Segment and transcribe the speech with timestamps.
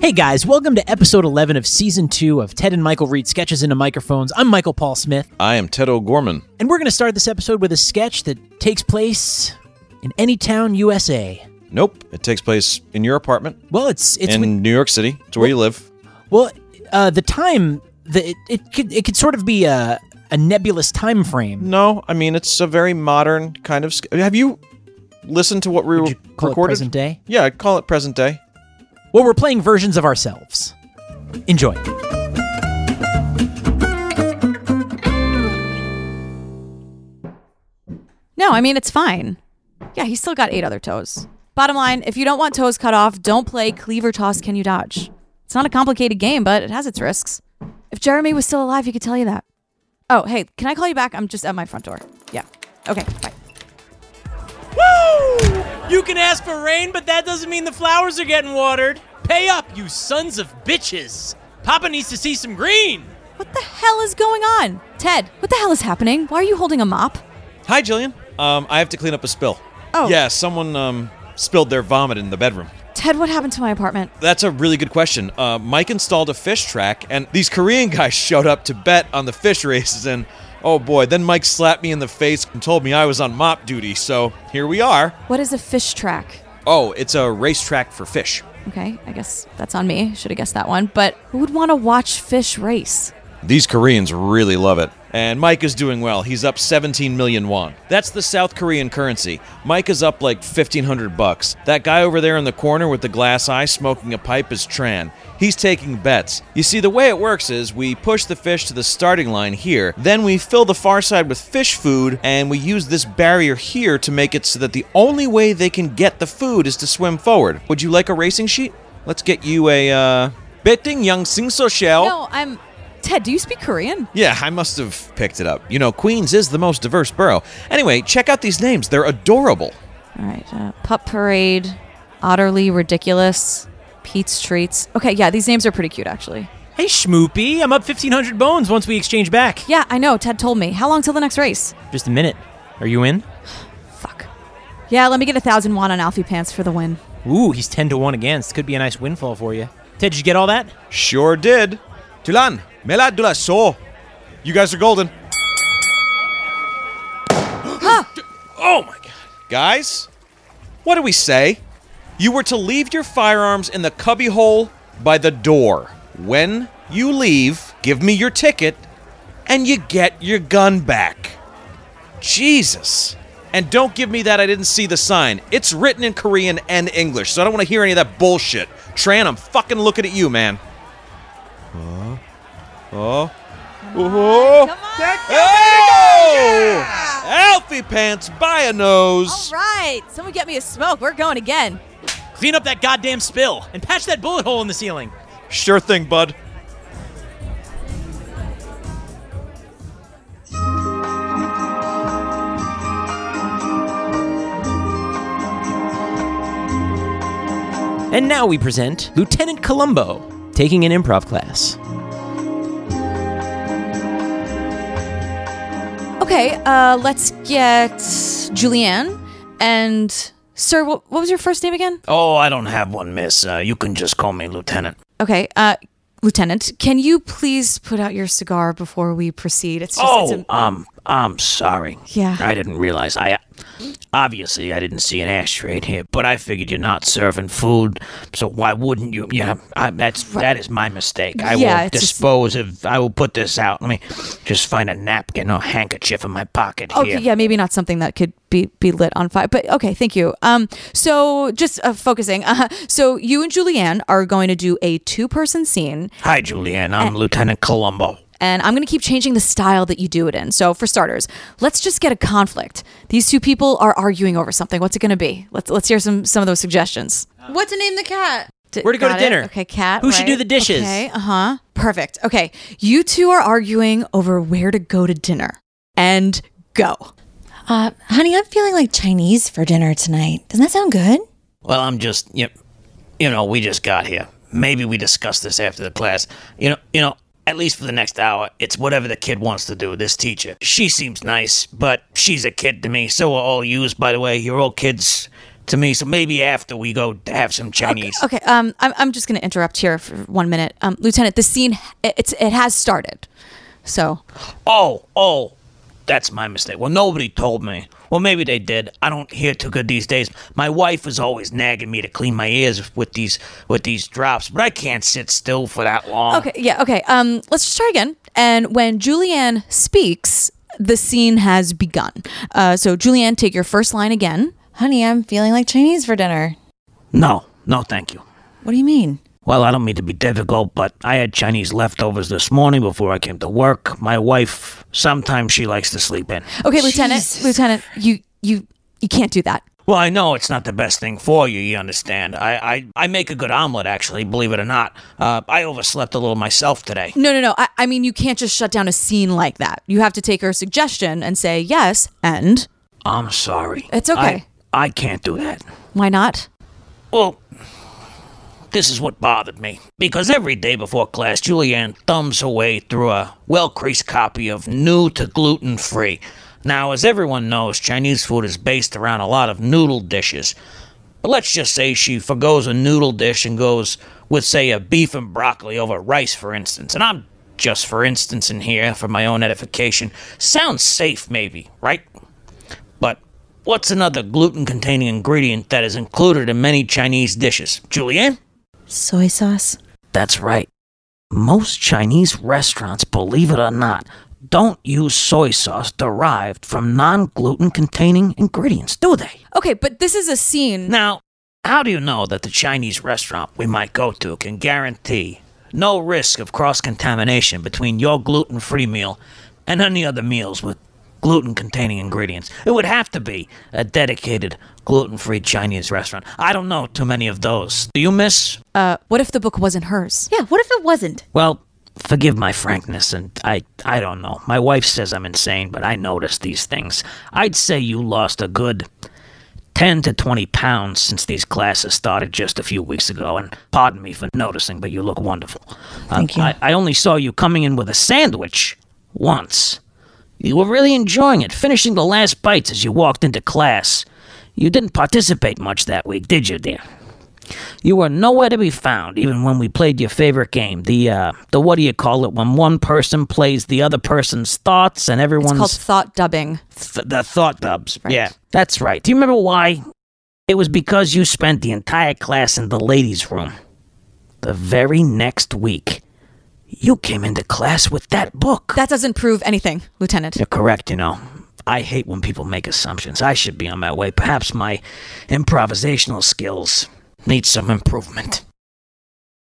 [0.00, 3.62] Hey guys, welcome to episode 11 of season 2 of Ted and Michael read sketches
[3.62, 4.32] into microphones.
[4.36, 6.42] I'm Michael Paul Smith, I am Ted O'Gorman.
[6.60, 9.54] and we're going to start this episode with a sketch that takes place
[10.02, 11.44] in any town, USA.
[11.70, 15.16] Nope, it takes place in your apartment Well, it's it's in with- New York City.
[15.28, 15.88] It's where you live.
[16.30, 16.50] well,
[16.92, 19.98] uh, the time the it, it could it could sort of be a
[20.36, 21.70] a nebulous time frame.
[21.70, 23.94] No, I mean it's a very modern kind of.
[23.94, 24.58] sk- Have you
[25.24, 26.70] listened to what we Would you call it recorded?
[26.72, 27.20] present day?
[27.26, 28.38] Yeah, I'd call it present day.
[29.12, 30.74] Well, we're playing versions of ourselves.
[31.46, 31.74] Enjoy.
[38.36, 39.38] No, I mean, it's fine.
[39.94, 41.26] Yeah, he's still got eight other toes.
[41.54, 44.62] Bottom line, if you don't want toes cut off, don't play Cleaver Toss Can You
[44.64, 45.10] Dodge.
[45.46, 47.40] It's not a complicated game, but it has its risks.
[47.90, 49.44] If Jeremy was still alive, he could tell you that.
[50.08, 51.16] Oh, hey, can I call you back?
[51.16, 51.98] I'm just at my front door.
[52.32, 52.44] Yeah.
[52.88, 53.32] Okay, bye.
[54.76, 55.64] Woo!
[55.90, 59.00] You can ask for rain, but that doesn't mean the flowers are getting watered.
[59.24, 61.34] Pay up, you sons of bitches.
[61.64, 63.02] Papa needs to see some green.
[63.34, 64.80] What the hell is going on?
[64.98, 66.26] Ted, what the hell is happening?
[66.28, 67.18] Why are you holding a mop?
[67.66, 68.14] Hi, Jillian.
[68.38, 69.58] Um, I have to clean up a spill.
[69.92, 70.08] Oh.
[70.08, 72.68] Yeah, someone um spilled their vomit in the bedroom.
[73.06, 74.10] Ted, what happened to my apartment?
[74.18, 75.30] That's a really good question.
[75.38, 79.26] Uh, Mike installed a fish track, and these Korean guys showed up to bet on
[79.26, 80.26] the fish races, and
[80.64, 83.32] oh boy, then Mike slapped me in the face and told me I was on
[83.32, 85.10] mop duty, so here we are.
[85.28, 86.40] What is a fish track?
[86.66, 88.42] Oh, it's a racetrack for fish.
[88.66, 90.12] Okay, I guess that's on me.
[90.16, 90.90] Should have guessed that one.
[90.92, 93.12] But who would want to watch fish race?
[93.40, 94.90] These Koreans really love it.
[95.16, 96.20] And Mike is doing well.
[96.20, 97.72] He's up 17 million won.
[97.88, 99.40] That's the South Korean currency.
[99.64, 101.56] Mike is up like 1500 bucks.
[101.64, 104.66] That guy over there in the corner with the glass eye smoking a pipe is
[104.66, 105.10] Tran.
[105.38, 106.42] He's taking bets.
[106.52, 109.54] You see, the way it works is we push the fish to the starting line
[109.54, 113.54] here, then we fill the far side with fish food, and we use this barrier
[113.54, 116.76] here to make it so that the only way they can get the food is
[116.76, 117.62] to swim forward.
[117.70, 118.74] Would you like a racing sheet?
[119.06, 120.30] Let's get you a, uh,
[120.62, 122.04] betting young sing so shell.
[122.04, 122.58] No, I'm.
[123.06, 124.08] Ted, do you speak Korean?
[124.14, 125.62] Yeah, I must have picked it up.
[125.70, 127.44] You know, Queens is the most diverse borough.
[127.70, 128.88] Anyway, check out these names.
[128.88, 129.72] They're adorable.
[130.18, 130.44] All right.
[130.52, 131.72] Uh, Pup Parade,
[132.20, 133.68] Utterly Ridiculous,
[134.02, 134.88] Pete's Treats.
[134.96, 136.50] Okay, yeah, these names are pretty cute, actually.
[136.76, 139.68] Hey, Schmoopy, I'm up 1,500 bones once we exchange back.
[139.68, 140.16] Yeah, I know.
[140.16, 140.72] Ted told me.
[140.72, 141.74] How long till the next race?
[141.92, 142.34] Just a minute.
[142.80, 143.22] Are you in?
[143.92, 144.26] Fuck.
[144.90, 146.96] Yeah, let me get a thousand won on Alfie Pants for the win.
[147.24, 148.56] Ooh, he's 10 to 1 against.
[148.56, 149.68] Could be a nice windfall for you.
[149.98, 150.66] Ted, did you get all that?
[150.90, 151.78] Sure did.
[152.26, 153.76] Tulan, mela de la so.
[154.42, 155.08] You guys are golden.
[157.30, 159.12] oh my god.
[159.48, 160.08] Guys,
[160.82, 161.60] what do we say?
[162.18, 164.70] You were to leave your firearms in the cubbyhole
[165.04, 165.92] by the door.
[166.18, 168.76] When you leave, give me your ticket,
[169.46, 171.30] and you get your gun back.
[172.18, 173.14] Jesus.
[173.52, 175.40] And don't give me that I didn't see the sign.
[175.52, 178.18] It's written in Korean and English, so I don't want to hear any of that
[178.18, 178.68] bullshit.
[178.96, 180.58] Tran, I'm fucking looking at you, man.
[181.76, 182.18] Oh.
[182.92, 183.32] Oh.
[183.94, 184.76] Oh.
[185.30, 185.62] Oh!
[187.26, 189.52] Alfie pants by a nose.
[189.52, 190.02] All right.
[190.08, 191.00] Someone get me a smoke.
[191.00, 191.80] We're going again.
[192.34, 195.12] Clean up that goddamn spill and patch that bullet hole in the ceiling.
[195.48, 196.34] Sure thing, bud.
[208.12, 211.76] And now we present Lieutenant Columbo taking an improv class.
[216.22, 217.92] Okay, uh, let's get
[218.52, 219.16] Julianne
[219.60, 220.82] and Sir.
[220.84, 222.00] What, what was your first name again?
[222.08, 223.46] Oh, I don't have one, miss.
[223.46, 224.96] Uh, you can just call me Lieutenant.
[225.20, 225.76] Okay, uh,
[226.22, 229.82] Lieutenant, can you please put out your cigar before we proceed?
[229.82, 231.98] It's just Oh, it's a, um, I'm sorry.
[232.06, 232.36] Yeah.
[232.40, 233.16] I didn't realize.
[233.16, 233.38] I
[234.12, 238.00] obviously I didn't see an ashtray in here, but I figured you're not serving food,
[238.34, 239.28] so why wouldn't you?
[239.30, 241.42] Yeah, I, that's that is my mistake.
[241.42, 242.84] I Yeah, will it's just- dispose of.
[242.86, 243.80] I will put this out.
[243.82, 244.00] Let me
[244.44, 247.18] just find a napkin or handkerchief in my pocket Okay, here.
[247.18, 250.34] yeah, maybe not something that could be be lit on fire, but okay, thank you.
[250.42, 252.44] Um, so just uh, focusing.
[252.56, 256.94] Uh, so you and Julianne are going to do a two person scene, Hi, Julianne.
[256.94, 258.18] I'm Lieutenant Columbo.
[258.40, 260.52] And I'm going to keep changing the style that you do it in.
[260.52, 261.28] So for starters,
[261.60, 262.82] let's just get a conflict.
[263.08, 264.80] These two people are arguing over something.
[264.80, 265.46] What's it going to be?
[265.50, 267.26] Let's let's hear some some of those suggestions.
[267.50, 268.50] What to name the cat?
[268.72, 269.18] D- Where to go to it?
[269.18, 269.42] dinner?
[269.44, 270.02] Okay, cat.
[270.02, 270.82] Who should do the dishes?
[270.82, 271.58] Okay, uh huh.
[271.74, 272.18] Perfect.
[272.24, 275.50] Okay, you two are arguing over where to go to dinner,
[275.96, 276.40] and
[276.74, 276.96] go.
[277.68, 280.44] Uh, honey, I'm feeling like Chinese for dinner tonight.
[280.48, 281.20] Doesn't that sound good?
[281.62, 282.48] Well, I'm just, you,
[283.18, 284.28] you know, we just got here.
[284.52, 286.28] Maybe we discuss this after the class.
[286.58, 287.16] You know, you know,
[287.46, 290.56] At least for the next hour, it's whatever the kid wants to do, this teacher.
[290.60, 293.06] She seems nice, but she's a kid to me.
[293.06, 294.36] So are all yous, by the way.
[294.36, 295.28] You're all kids
[295.66, 295.94] to me.
[295.94, 298.18] So maybe after we go to have some Chinese.
[298.24, 300.74] Okay, um, I'm, I'm just going to interrupt here for one minute.
[300.82, 303.28] Um, Lieutenant, the scene, it, it's, it has started.
[303.84, 304.22] So,
[304.66, 305.52] Oh, oh,
[306.06, 306.78] that's my mistake.
[306.78, 307.88] Well, nobody told me.
[308.10, 308.90] Well, maybe they did.
[309.02, 310.30] I don't hear too good these days.
[310.54, 313.38] My wife is always nagging me to clean my ears with these
[313.68, 316.36] with these drops, but I can't sit still for that long.
[316.36, 317.02] okay, yeah, okay.
[317.02, 318.16] Um, let's just try again.
[318.34, 322.12] And when Julianne speaks, the scene has begun.
[322.54, 324.52] Uh, so, Julianne, take your first line again.
[324.72, 326.56] Honey, I'm feeling like Chinese for dinner.
[327.12, 328.22] No, no, thank you.
[328.62, 329.18] What do you mean?
[329.46, 333.12] Well, I don't mean to be difficult, but I had Chinese leftovers this morning before
[333.12, 334.00] I came to work.
[334.02, 336.42] My wife, sometimes she likes to sleep in.
[336.64, 337.44] Okay, Lieutenant, Jesus.
[337.44, 338.66] Lieutenant, you, you,
[339.00, 339.62] you can't do that.
[339.86, 342.34] Well, I know it's not the best thing for you, you understand.
[342.34, 344.96] I, I, I make a good omelet, actually, believe it or not.
[345.16, 347.12] Uh, I overslept a little myself today.
[347.14, 347.54] No, no, no.
[347.56, 349.84] I, I mean, you can't just shut down a scene like that.
[349.86, 352.66] You have to take her suggestion and say yes, and
[353.04, 353.88] I'm sorry.
[353.92, 354.46] It's okay.
[354.72, 355.62] I, I can't do that.
[355.92, 356.48] why not?
[357.12, 357.40] Well,
[358.70, 359.80] this is what bothered me.
[359.98, 364.68] Because every day before class, Julianne thumbs her way through a well creased copy of
[364.68, 366.20] New to Gluten Free.
[366.64, 370.54] Now, as everyone knows, Chinese food is based around a lot of noodle dishes.
[371.22, 373.98] But let's just say she forgoes a noodle dish and goes
[374.28, 376.94] with, say, a beef and broccoli over rice, for instance.
[376.94, 377.26] And I'm
[377.56, 380.12] just for instance in here for my own edification.
[380.38, 382.02] Sounds safe, maybe, right?
[383.00, 383.18] But
[383.64, 387.80] what's another gluten containing ingredient that is included in many Chinese dishes?
[387.88, 388.38] Julianne?
[388.86, 389.78] Soy sauce?
[390.12, 390.68] That's right.
[391.32, 394.06] Most Chinese restaurants, believe it or not,
[394.48, 399.40] don't use soy sauce derived from non gluten containing ingredients, do they?
[399.56, 400.88] Okay, but this is a scene.
[400.88, 401.20] Now,
[401.64, 405.40] how do you know that the Chinese restaurant we might go to can guarantee
[405.72, 409.18] no risk of cross contamination between your gluten free meal
[409.66, 410.78] and any other meals with
[411.26, 412.52] gluten containing ingredients?
[412.64, 416.24] It would have to be a dedicated gluten free Chinese restaurant.
[416.38, 417.88] I don't know too many of those.
[417.92, 418.58] Do you, miss?
[418.76, 420.28] Uh, what if the book wasn't hers?
[420.30, 421.24] Yeah, what if it wasn't?
[421.32, 421.60] Well,
[421.98, 424.40] forgive my frankness, and I, I don't know.
[424.46, 427.02] My wife says I'm insane, but I notice these things.
[427.32, 428.84] I'd say you lost a good
[429.74, 434.00] 10 to 20 pounds since these classes started just a few weeks ago, and pardon
[434.00, 435.62] me for noticing, but you look wonderful.
[435.68, 435.74] Uh,
[436.08, 436.44] Thank you.
[436.44, 438.78] I, I only saw you coming in with a sandwich
[439.12, 439.80] once.
[440.38, 444.04] You were really enjoying it, finishing the last bites as you walked into class.
[444.54, 446.78] You didn't participate much that week, did you, dear?
[447.82, 450.82] You were nowhere to be found, even when we played your favorite game.
[450.82, 452.32] The uh, the what do you call it?
[452.32, 456.58] When one person plays the other person's thoughts and It's everyone's called thought dubbing.
[456.74, 458.00] th- the thought dubs.
[458.08, 459.00] Yeah, that's right.
[459.02, 459.82] Do you remember why?
[460.48, 463.52] It was because you spent the entire class in the ladies' room.
[464.40, 466.02] The very next week,
[466.78, 468.74] you came into class with that book.
[468.76, 470.36] That doesn't prove anything, Lieutenant.
[470.36, 471.18] You're correct, you know.
[471.66, 473.20] I hate when people make assumptions.
[473.20, 474.10] I should be on my way.
[474.10, 474.80] Perhaps my
[475.28, 476.88] improvisational skills
[477.26, 478.44] need some improvement.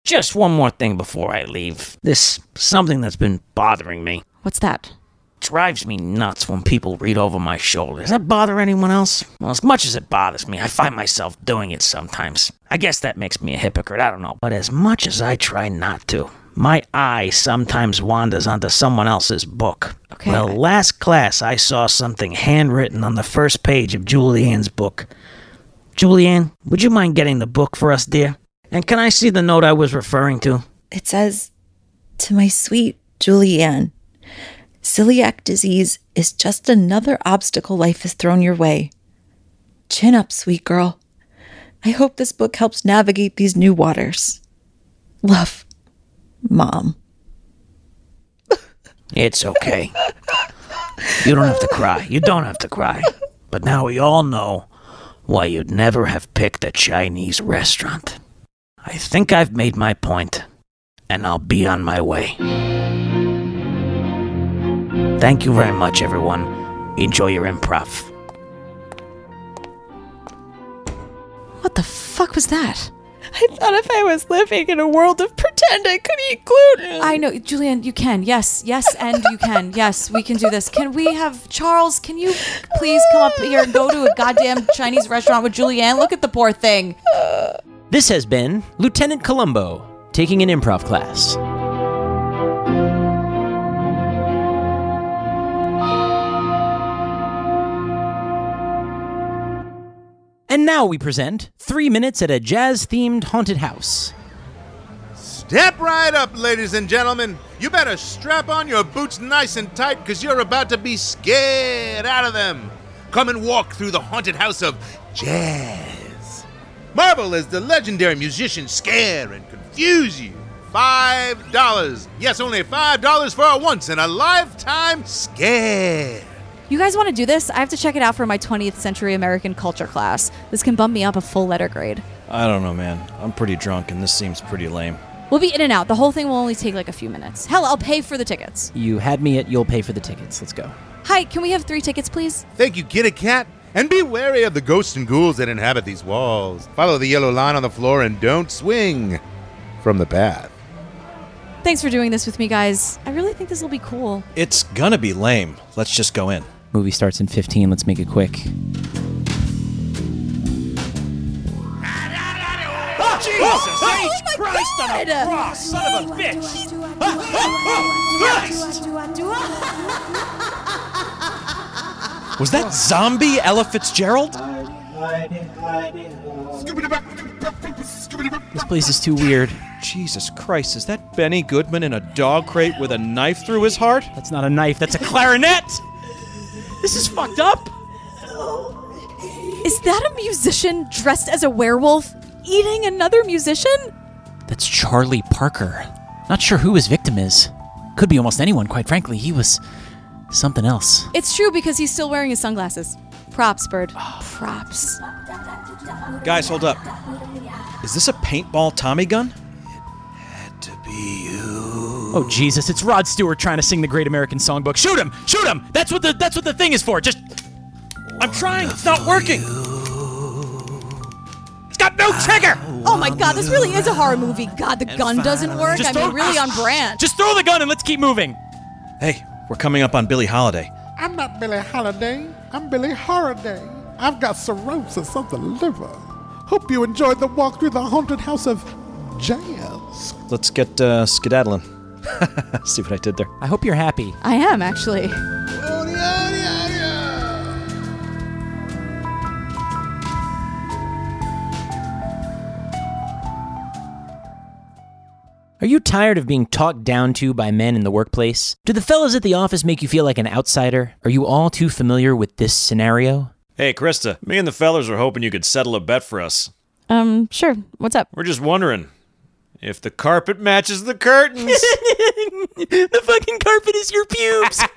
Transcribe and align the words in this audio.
Just 0.05 0.35
one 0.35 0.51
more 0.51 0.69
thing 0.69 0.97
before 0.97 1.33
I 1.33 1.45
leave. 1.45 1.97
This 2.03 2.39
something 2.55 3.01
that's 3.01 3.15
been 3.15 3.39
bothering 3.55 4.03
me. 4.03 4.23
What's 4.41 4.59
that? 4.59 4.91
Drives 5.39 5.85
me 5.85 5.97
nuts 5.97 6.47
when 6.47 6.61
people 6.61 6.97
read 6.97 7.17
over 7.17 7.39
my 7.39 7.57
shoulder. 7.57 8.01
Does 8.01 8.11
that 8.11 8.27
bother 8.27 8.59
anyone 8.59 8.91
else? 8.91 9.25
Well, 9.39 9.49
as 9.49 9.63
much 9.63 9.85
as 9.85 9.95
it 9.95 10.09
bothers 10.09 10.47
me, 10.47 10.59
I 10.59 10.67
find 10.67 10.95
myself 10.95 11.37
doing 11.43 11.71
it 11.71 11.81
sometimes. 11.81 12.51
I 12.69 12.77
guess 12.77 12.99
that 12.99 13.17
makes 13.17 13.41
me 13.41 13.53
a 13.53 13.57
hypocrite, 13.57 14.01
I 14.01 14.11
don't 14.11 14.21
know. 14.21 14.37
But 14.41 14.53
as 14.53 14.71
much 14.71 15.07
as 15.07 15.21
I 15.21 15.35
try 15.35 15.67
not 15.67 16.07
to, 16.09 16.29
my 16.55 16.83
eye 16.93 17.29
sometimes 17.29 18.01
wanders 18.01 18.47
onto 18.47 18.69
someone 18.69 19.07
else's 19.07 19.45
book. 19.45 19.95
Okay. 20.13 20.31
Well, 20.31 20.47
last 20.47 20.99
class 20.99 21.41
I 21.41 21.55
saw 21.55 21.87
something 21.87 22.31
handwritten 22.33 23.03
on 23.03 23.15
the 23.15 23.23
first 23.23 23.63
page 23.63 23.95
of 23.95 24.05
Julianne's 24.05 24.69
book. 24.69 25.07
Julianne, 25.95 26.51
would 26.65 26.81
you 26.81 26.89
mind 26.89 27.15
getting 27.15 27.39
the 27.39 27.47
book 27.47 27.75
for 27.75 27.91
us, 27.91 28.05
dear? 28.05 28.37
And 28.71 28.85
can 28.85 28.99
I 28.99 29.09
see 29.09 29.29
the 29.29 29.41
note 29.41 29.63
I 29.63 29.73
was 29.73 29.93
referring 29.93 30.39
to? 30.41 30.63
It 30.91 31.07
says, 31.07 31.51
To 32.19 32.33
my 32.33 32.47
sweet 32.47 32.99
Julianne, 33.19 33.91
celiac 34.81 35.43
disease 35.43 35.99
is 36.15 36.33
just 36.33 36.69
another 36.69 37.17
obstacle 37.25 37.77
life 37.77 38.01
has 38.01 38.13
thrown 38.13 38.41
your 38.41 38.55
way. 38.55 38.91
Chin 39.89 40.15
up, 40.15 40.31
sweet 40.31 40.63
girl. 40.63 40.99
I 41.85 41.91
hope 41.91 42.15
this 42.15 42.31
book 42.31 42.55
helps 42.55 42.85
navigate 42.85 43.35
these 43.35 43.55
new 43.55 43.73
waters. 43.73 44.41
Love, 45.21 45.65
Mom. 46.49 46.95
It's 49.15 49.45
okay. 49.45 49.91
You 51.25 51.35
don't 51.35 51.47
have 51.47 51.59
to 51.59 51.67
cry. 51.67 52.07
You 52.09 52.19
don't 52.19 52.45
have 52.45 52.57
to 52.59 52.67
cry. 52.67 53.01
But 53.51 53.63
now 53.63 53.85
we 53.85 53.99
all 53.99 54.23
know 54.23 54.65
why 55.25 55.45
you'd 55.45 55.71
never 55.71 56.07
have 56.07 56.33
picked 56.33 56.63
a 56.63 56.71
Chinese 56.71 57.39
restaurant. 57.39 58.19
I 58.85 58.97
think 58.97 59.31
I've 59.31 59.55
made 59.55 59.75
my 59.75 59.93
point, 59.93 60.43
and 61.09 61.25
I'll 61.25 61.39
be 61.39 61.65
on 61.65 61.83
my 61.83 62.01
way. 62.01 62.35
Thank 65.19 65.45
you 65.45 65.53
very 65.53 65.71
much, 65.71 66.01
everyone. 66.01 66.43
Enjoy 66.97 67.27
your 67.27 67.45
improv. 67.45 67.87
What 71.61 71.75
the 71.75 71.83
fuck 71.83 72.35
was 72.35 72.47
that? 72.47 72.91
I 73.35 73.47
thought 73.55 73.73
if 73.73 73.89
I 73.89 74.03
was 74.03 74.29
living 74.29 74.67
in 74.69 74.79
a 74.79 74.87
world 74.87 75.19
of 75.19 75.35
pretend, 75.35 75.87
I 75.87 75.97
could 75.97 76.19
eat 76.31 76.45
gluten. 76.45 77.01
I 77.01 77.17
know, 77.17 77.37
Julian, 77.39 77.83
you 77.83 77.91
can. 77.91 78.23
Yes, 78.23 78.63
yes, 78.65 78.93
and 78.95 79.23
you 79.31 79.37
can. 79.37 79.73
Yes, 79.73 80.11
we 80.11 80.21
can 80.21 80.37
do 80.37 80.49
this. 80.49 80.69
Can 80.69 80.91
we 80.91 81.13
have 81.13 81.49
Charles? 81.49 81.99
Can 81.99 82.17
you 82.17 82.33
please 82.75 83.01
come 83.11 83.21
up 83.23 83.33
here 83.37 83.63
and 83.63 83.73
go 83.73 83.89
to 83.89 84.11
a 84.11 84.15
goddamn 84.15 84.67
Chinese 84.75 85.09
restaurant 85.09 85.43
with 85.43 85.53
Julianne? 85.53 85.97
Look 85.97 86.13
at 86.13 86.21
the 86.21 86.27
poor 86.27 86.51
thing. 86.51 86.95
This 87.89 88.07
has 88.09 88.25
been 88.25 88.63
Lieutenant 88.77 89.23
Columbo 89.23 89.87
taking 90.11 90.41
an 90.43 90.49
improv 90.49 90.83
class. 90.85 91.35
And 100.53 100.67
now 100.67 100.85
we 100.85 100.99
present 100.99 101.49
Three 101.57 101.89
Minutes 101.89 102.21
at 102.21 102.29
a 102.29 102.39
Jazz 102.39 102.85
Themed 102.85 103.23
Haunted 103.23 103.57
House. 103.57 104.13
Step 105.15 105.79
right 105.79 106.13
up, 106.13 106.37
ladies 106.37 106.75
and 106.75 106.87
gentlemen. 106.87 107.39
You 107.59 107.71
better 107.71 107.97
strap 107.97 108.49
on 108.49 108.67
your 108.67 108.83
boots 108.83 109.19
nice 109.19 109.57
and 109.57 109.75
tight 109.75 109.95
because 109.95 110.21
you're 110.21 110.41
about 110.41 110.69
to 110.69 110.77
be 110.77 110.95
scared 110.95 112.05
out 112.05 112.23
of 112.23 112.33
them. 112.33 112.69
Come 113.09 113.29
and 113.29 113.43
walk 113.43 113.73
through 113.73 113.89
the 113.89 113.99
haunted 113.99 114.35
house 114.35 114.61
of 114.61 114.75
jazz. 115.15 116.45
Marvel 116.93 117.33
as 117.33 117.47
the 117.47 117.59
legendary 117.59 118.13
musicians 118.13 118.71
scare 118.71 119.33
and 119.33 119.49
confuse 119.49 120.21
you. 120.21 120.33
Five 120.71 121.51
dollars. 121.51 122.07
Yes, 122.19 122.39
only 122.39 122.61
five 122.61 123.01
dollars 123.01 123.33
for 123.33 123.43
a 123.43 123.57
once 123.57 123.89
in 123.89 123.97
a 123.97 124.07
lifetime 124.07 125.03
scare. 125.03 126.23
You 126.69 126.77
guys 126.77 126.95
want 126.95 127.09
to 127.09 127.13
do 127.13 127.25
this? 127.25 127.49
I 127.49 127.57
have 127.57 127.69
to 127.69 127.77
check 127.77 127.95
it 127.95 128.01
out 128.01 128.15
for 128.15 128.25
my 128.25 128.37
20th 128.37 128.75
century 128.75 129.13
American 129.13 129.53
culture 129.53 129.85
class. 129.85 130.31
This 130.49 130.63
can 130.63 130.75
bump 130.75 130.93
me 130.93 131.03
up 131.03 131.15
a 131.17 131.21
full 131.21 131.45
letter 131.45 131.67
grade. 131.67 132.01
I 132.29 132.47
don't 132.47 132.63
know, 132.63 132.73
man. 132.73 133.05
I'm 133.19 133.33
pretty 133.33 133.57
drunk, 133.57 133.91
and 133.91 134.01
this 134.01 134.13
seems 134.13 134.39
pretty 134.39 134.69
lame. 134.69 134.97
We'll 135.29 135.41
be 135.41 135.53
in 135.53 135.61
and 135.61 135.73
out. 135.73 135.87
The 135.87 135.95
whole 135.95 136.11
thing 136.11 136.27
will 136.29 136.35
only 136.35 136.55
take 136.55 136.73
like 136.73 136.87
a 136.87 136.93
few 136.93 137.09
minutes. 137.09 137.45
Hell, 137.45 137.65
I'll 137.65 137.77
pay 137.77 138.01
for 138.01 138.17
the 138.17 138.25
tickets. 138.25 138.71
You 138.73 138.97
had 138.97 139.21
me 139.21 139.39
at 139.39 139.49
you'll 139.49 139.65
pay 139.65 139.81
for 139.81 139.91
the 139.91 139.99
tickets. 139.99 140.41
Let's 140.41 140.53
go. 140.53 140.71
Hi, 141.03 141.25
can 141.25 141.41
we 141.41 141.51
have 141.51 141.63
three 141.65 141.81
tickets, 141.81 142.07
please? 142.07 142.45
Thank 142.55 142.77
you, 142.77 142.83
Kitty 142.85 143.11
Cat. 143.11 143.45
And 143.75 143.89
be 143.89 144.01
wary 144.01 144.43
of 144.43 144.53
the 144.53 144.61
ghosts 144.61 144.95
and 144.95 145.07
ghouls 145.07 145.37
that 145.37 145.49
inhabit 145.49 145.83
these 145.83 146.03
walls. 146.03 146.69
Follow 146.75 146.97
the 146.97 147.07
yellow 147.07 147.31
line 147.31 147.55
on 147.55 147.63
the 147.63 147.69
floor 147.69 148.03
and 148.03 148.19
don't 148.21 148.49
swing 148.49 149.19
from 149.81 149.97
the 149.97 150.05
path. 150.05 150.51
Thanks 151.63 151.81
for 151.81 151.89
doing 151.89 152.11
this 152.11 152.25
with 152.25 152.39
me, 152.39 152.47
guys. 152.47 152.99
I 153.05 153.11
really 153.11 153.33
think 153.33 153.49
this 153.49 153.61
will 153.61 153.69
be 153.69 153.79
cool. 153.79 154.23
It's 154.35 154.63
gonna 154.63 154.97
be 154.97 155.13
lame. 155.13 155.57
Let's 155.75 155.93
just 155.95 156.13
go 156.13 156.29
in. 156.29 156.43
Movie 156.73 156.91
starts 156.91 157.19
in 157.19 157.27
15. 157.27 157.69
Let's 157.69 157.85
make 157.85 157.99
it 157.99 158.07
quick. 158.07 158.31
Jesus 163.21 163.83
H. 163.83 164.09
Christ 164.35 164.79
on 164.81 164.99
a 164.99 165.05
God. 165.05 165.27
cross, 165.27 165.65
son 165.69 166.03
of 166.03 166.09
a 166.09 166.13
bitch! 166.15 166.73
Was 172.39 172.51
that 172.51 172.73
zombie 172.73 173.39
Ella 173.41 173.63
Fitzgerald? 173.63 174.33
This 178.53 178.63
place 178.63 178.89
is 178.89 178.99
too 178.99 179.13
weird. 179.13 179.51
Jesus 179.83 180.31
Christ, 180.31 180.75
is 180.75 180.85
that 180.87 181.15
Benny 181.15 181.43
Goodman 181.43 181.83
in 181.83 181.93
a 181.93 181.99
dog 181.99 182.47
crate 182.47 182.73
with 182.79 182.91
a 182.91 182.97
knife 182.97 183.45
through 183.45 183.61
his 183.61 183.77
heart? 183.77 184.03
That's 184.15 184.31
not 184.31 184.43
a 184.43 184.49
knife, 184.49 184.79
that's 184.79 184.95
a 184.95 184.99
clarinet! 184.99 185.63
This 186.83 186.97
is 186.97 187.07
fucked 187.07 187.39
up! 187.39 187.69
Is 189.65 189.79
that 189.79 190.11
a 190.11 190.15
musician 190.15 190.85
dressed 190.91 191.29
as 191.29 191.43
a 191.43 191.49
werewolf 191.49 192.13
eating 192.43 192.85
another 192.85 193.23
musician? 193.23 193.71
That's 194.47 194.67
Charlie 194.67 195.21
Parker. 195.31 195.87
Not 196.29 196.41
sure 196.41 196.57
who 196.57 196.75
his 196.75 196.87
victim 196.87 197.17
is. 197.17 197.49
Could 197.95 198.09
be 198.09 198.17
almost 198.17 198.41
anyone, 198.41 198.67
quite 198.67 198.89
frankly. 198.89 199.17
He 199.17 199.31
was 199.31 199.61
something 200.29 200.65
else. 200.65 201.05
It's 201.13 201.33
true 201.33 201.51
because 201.51 201.77
he's 201.77 201.93
still 201.93 202.09
wearing 202.09 202.31
his 202.31 202.41
sunglasses. 202.41 202.97
Props, 203.31 203.65
Bird. 203.65 203.93
Oh. 203.95 204.19
Props. 204.21 204.99
Guys, 206.25 206.49
hold 206.49 206.65
up. 206.65 206.75
Is 207.81 207.93
this 207.93 208.09
a 208.09 208.13
paintball 208.13 208.75
Tommy 208.75 209.05
gun? 209.05 209.33
Oh 212.15 212.27
Jesus! 212.29 212.69
It's 212.69 212.83
Rod 212.83 213.07
Stewart 213.07 213.39
trying 213.39 213.57
to 213.57 213.63
sing 213.63 213.81
the 213.81 213.87
Great 213.87 214.05
American 214.05 214.37
Songbook. 214.37 214.77
Shoot 214.77 214.99
him! 214.99 215.11
Shoot 215.25 215.47
him! 215.47 215.65
That's 215.73 215.91
what 215.91 216.03
the 216.03 216.13
that's 216.13 216.35
what 216.35 216.45
the 216.45 216.53
thing 216.53 216.73
is 216.73 216.83
for. 216.83 217.01
Just 217.01 217.17
I'm 218.21 218.31
trying. 218.31 218.69
It's 218.69 218.85
not 218.85 219.05
working. 219.07 219.41
It's 221.69 221.77
got 221.77 221.97
no 221.97 222.11
trigger. 222.23 222.53
Oh 222.85 222.97
my 222.99 223.09
god, 223.09 223.33
this 223.33 223.49
really 223.49 223.71
is 223.73 223.87
a 223.87 223.93
horror 223.95 224.15
movie. 224.15 224.45
God, 224.57 224.75
the 224.75 224.85
gun 224.85 225.17
doesn't 225.17 225.57
work. 225.57 225.79
I 225.83 225.91
mean, 225.91 226.13
really 226.13 226.37
on 226.37 226.49
brand. 226.51 226.99
just 226.99 227.17
throw 227.17 227.33
the 227.33 227.43
gun 227.43 227.61
and 227.61 227.69
let's 227.69 227.81
keep 227.81 227.99
moving. 227.99 228.37
Hey, 228.99 229.25
we're 229.49 229.55
coming 229.55 229.81
up 229.81 229.95
on 229.95 230.05
Billie 230.05 230.27
Holiday. 230.27 230.71
I'm 230.99 231.15
not 231.15 231.39
Billie 231.39 231.57
Holiday. 231.57 232.27
I'm 232.51 232.69
Billie 232.69 232.93
Holiday. 232.93 233.67
I've 233.97 234.19
got 234.19 234.33
cirrhosis 234.33 235.15
of 235.15 235.31
the 235.31 235.37
liver. 235.37 235.87
Hope 236.45 236.69
you 236.69 236.83
enjoyed 236.83 237.19
the 237.19 237.27
walk 237.27 237.59
through 237.59 237.71
the 237.71 237.81
haunted 237.81 238.19
house 238.19 238.45
of 238.45 238.63
jazz. 239.17 240.13
Let's 240.29 240.51
get 240.51 240.79
uh, 240.79 241.07
skedaddling. 241.07 241.72
See 242.65 242.81
what 242.81 242.91
I 242.91 242.97
did 242.97 243.17
there? 243.17 243.27
I 243.41 243.47
hope 243.47 243.63
you're 243.63 243.75
happy. 243.75 244.13
I 244.21 244.35
am 244.35 244.61
actually. 244.61 245.11
Are 255.61 255.65
you 255.65 255.79
tired 255.79 256.17
of 256.17 256.27
being 256.27 256.45
talked 256.45 256.83
down 256.83 257.13
to 257.13 257.33
by 257.33 257.49
men 257.49 257.77
in 257.77 257.85
the 257.85 257.91
workplace? 257.91 258.57
Do 258.65 258.73
the 258.73 258.81
fellas 258.81 259.15
at 259.15 259.23
the 259.23 259.35
office 259.35 259.63
make 259.63 259.81
you 259.81 259.87
feel 259.87 260.03
like 260.03 260.17
an 260.17 260.27
outsider? 260.27 260.91
Are 261.05 261.09
you 261.09 261.25
all 261.25 261.49
too 261.49 261.69
familiar 261.69 262.13
with 262.13 262.35
this 262.35 262.53
scenario? 262.53 263.31
Hey, 263.55 263.73
Krista, 263.73 264.17
me 264.27 264.37
and 264.37 264.45
the 264.45 264.51
fellers 264.51 264.89
were 264.89 264.97
hoping 264.97 265.23
you 265.23 265.31
could 265.31 265.45
settle 265.45 265.73
a 265.75 265.79
bet 265.79 266.03
for 266.03 266.19
us. 266.19 266.51
Um, 266.89 267.29
sure. 267.31 267.55
What's 267.77 267.95
up? 267.95 268.09
We're 268.13 268.23
just 268.23 268.41
wondering 268.41 268.89
if 269.63 269.81
the 269.81 269.89
carpet 269.89 270.39
matches 270.39 270.83
the 270.83 270.93
curtains. 270.93 271.45
the 272.57 273.01
fucking 273.03 273.39
carpet 273.39 273.75
is 273.75 273.91
your 273.91 274.05
pubes. 274.05 274.61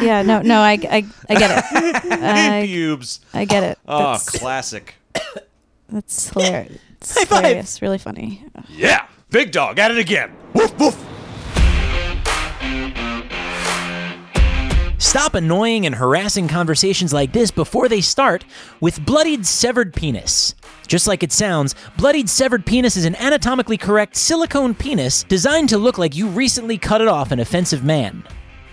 Yeah, 0.00 0.22
no, 0.22 0.42
no, 0.42 0.60
I, 0.60 0.72
I, 0.72 1.06
I 1.30 1.34
get 1.34 1.50
it. 1.50 1.64
I, 2.12 2.62
Pubes. 2.66 3.20
I 3.32 3.44
get 3.46 3.62
it. 3.62 3.78
Oh, 3.88 4.12
That's, 4.12 4.28
classic. 4.30 4.94
that's 5.88 6.28
hilarious. 6.30 6.78
It's 7.00 7.14
High 7.18 7.24
five. 7.24 7.38
hilarious. 7.44 7.80
Really 7.82 7.98
funny. 7.98 8.44
Yeah, 8.68 9.06
big 9.30 9.50
dog 9.52 9.78
at 9.78 9.90
it 9.90 9.98
again. 9.98 10.32
Woof 10.52 10.78
woof. 10.78 11.06
Stop 15.14 15.36
annoying 15.36 15.86
and 15.86 15.94
harassing 15.94 16.48
conversations 16.48 17.12
like 17.12 17.32
this 17.32 17.52
before 17.52 17.88
they 17.88 18.00
start 18.00 18.44
with 18.80 19.06
bloodied 19.06 19.46
severed 19.46 19.94
penis. 19.94 20.56
Just 20.88 21.06
like 21.06 21.22
it 21.22 21.30
sounds, 21.30 21.76
bloodied 21.96 22.28
severed 22.28 22.66
penis 22.66 22.96
is 22.96 23.04
an 23.04 23.14
anatomically 23.14 23.76
correct 23.78 24.16
silicone 24.16 24.74
penis 24.74 25.22
designed 25.22 25.68
to 25.68 25.78
look 25.78 25.98
like 25.98 26.16
you 26.16 26.26
recently 26.26 26.76
cut 26.78 27.00
it 27.00 27.06
off 27.06 27.30
an 27.30 27.38
offensive 27.38 27.84
man. 27.84 28.24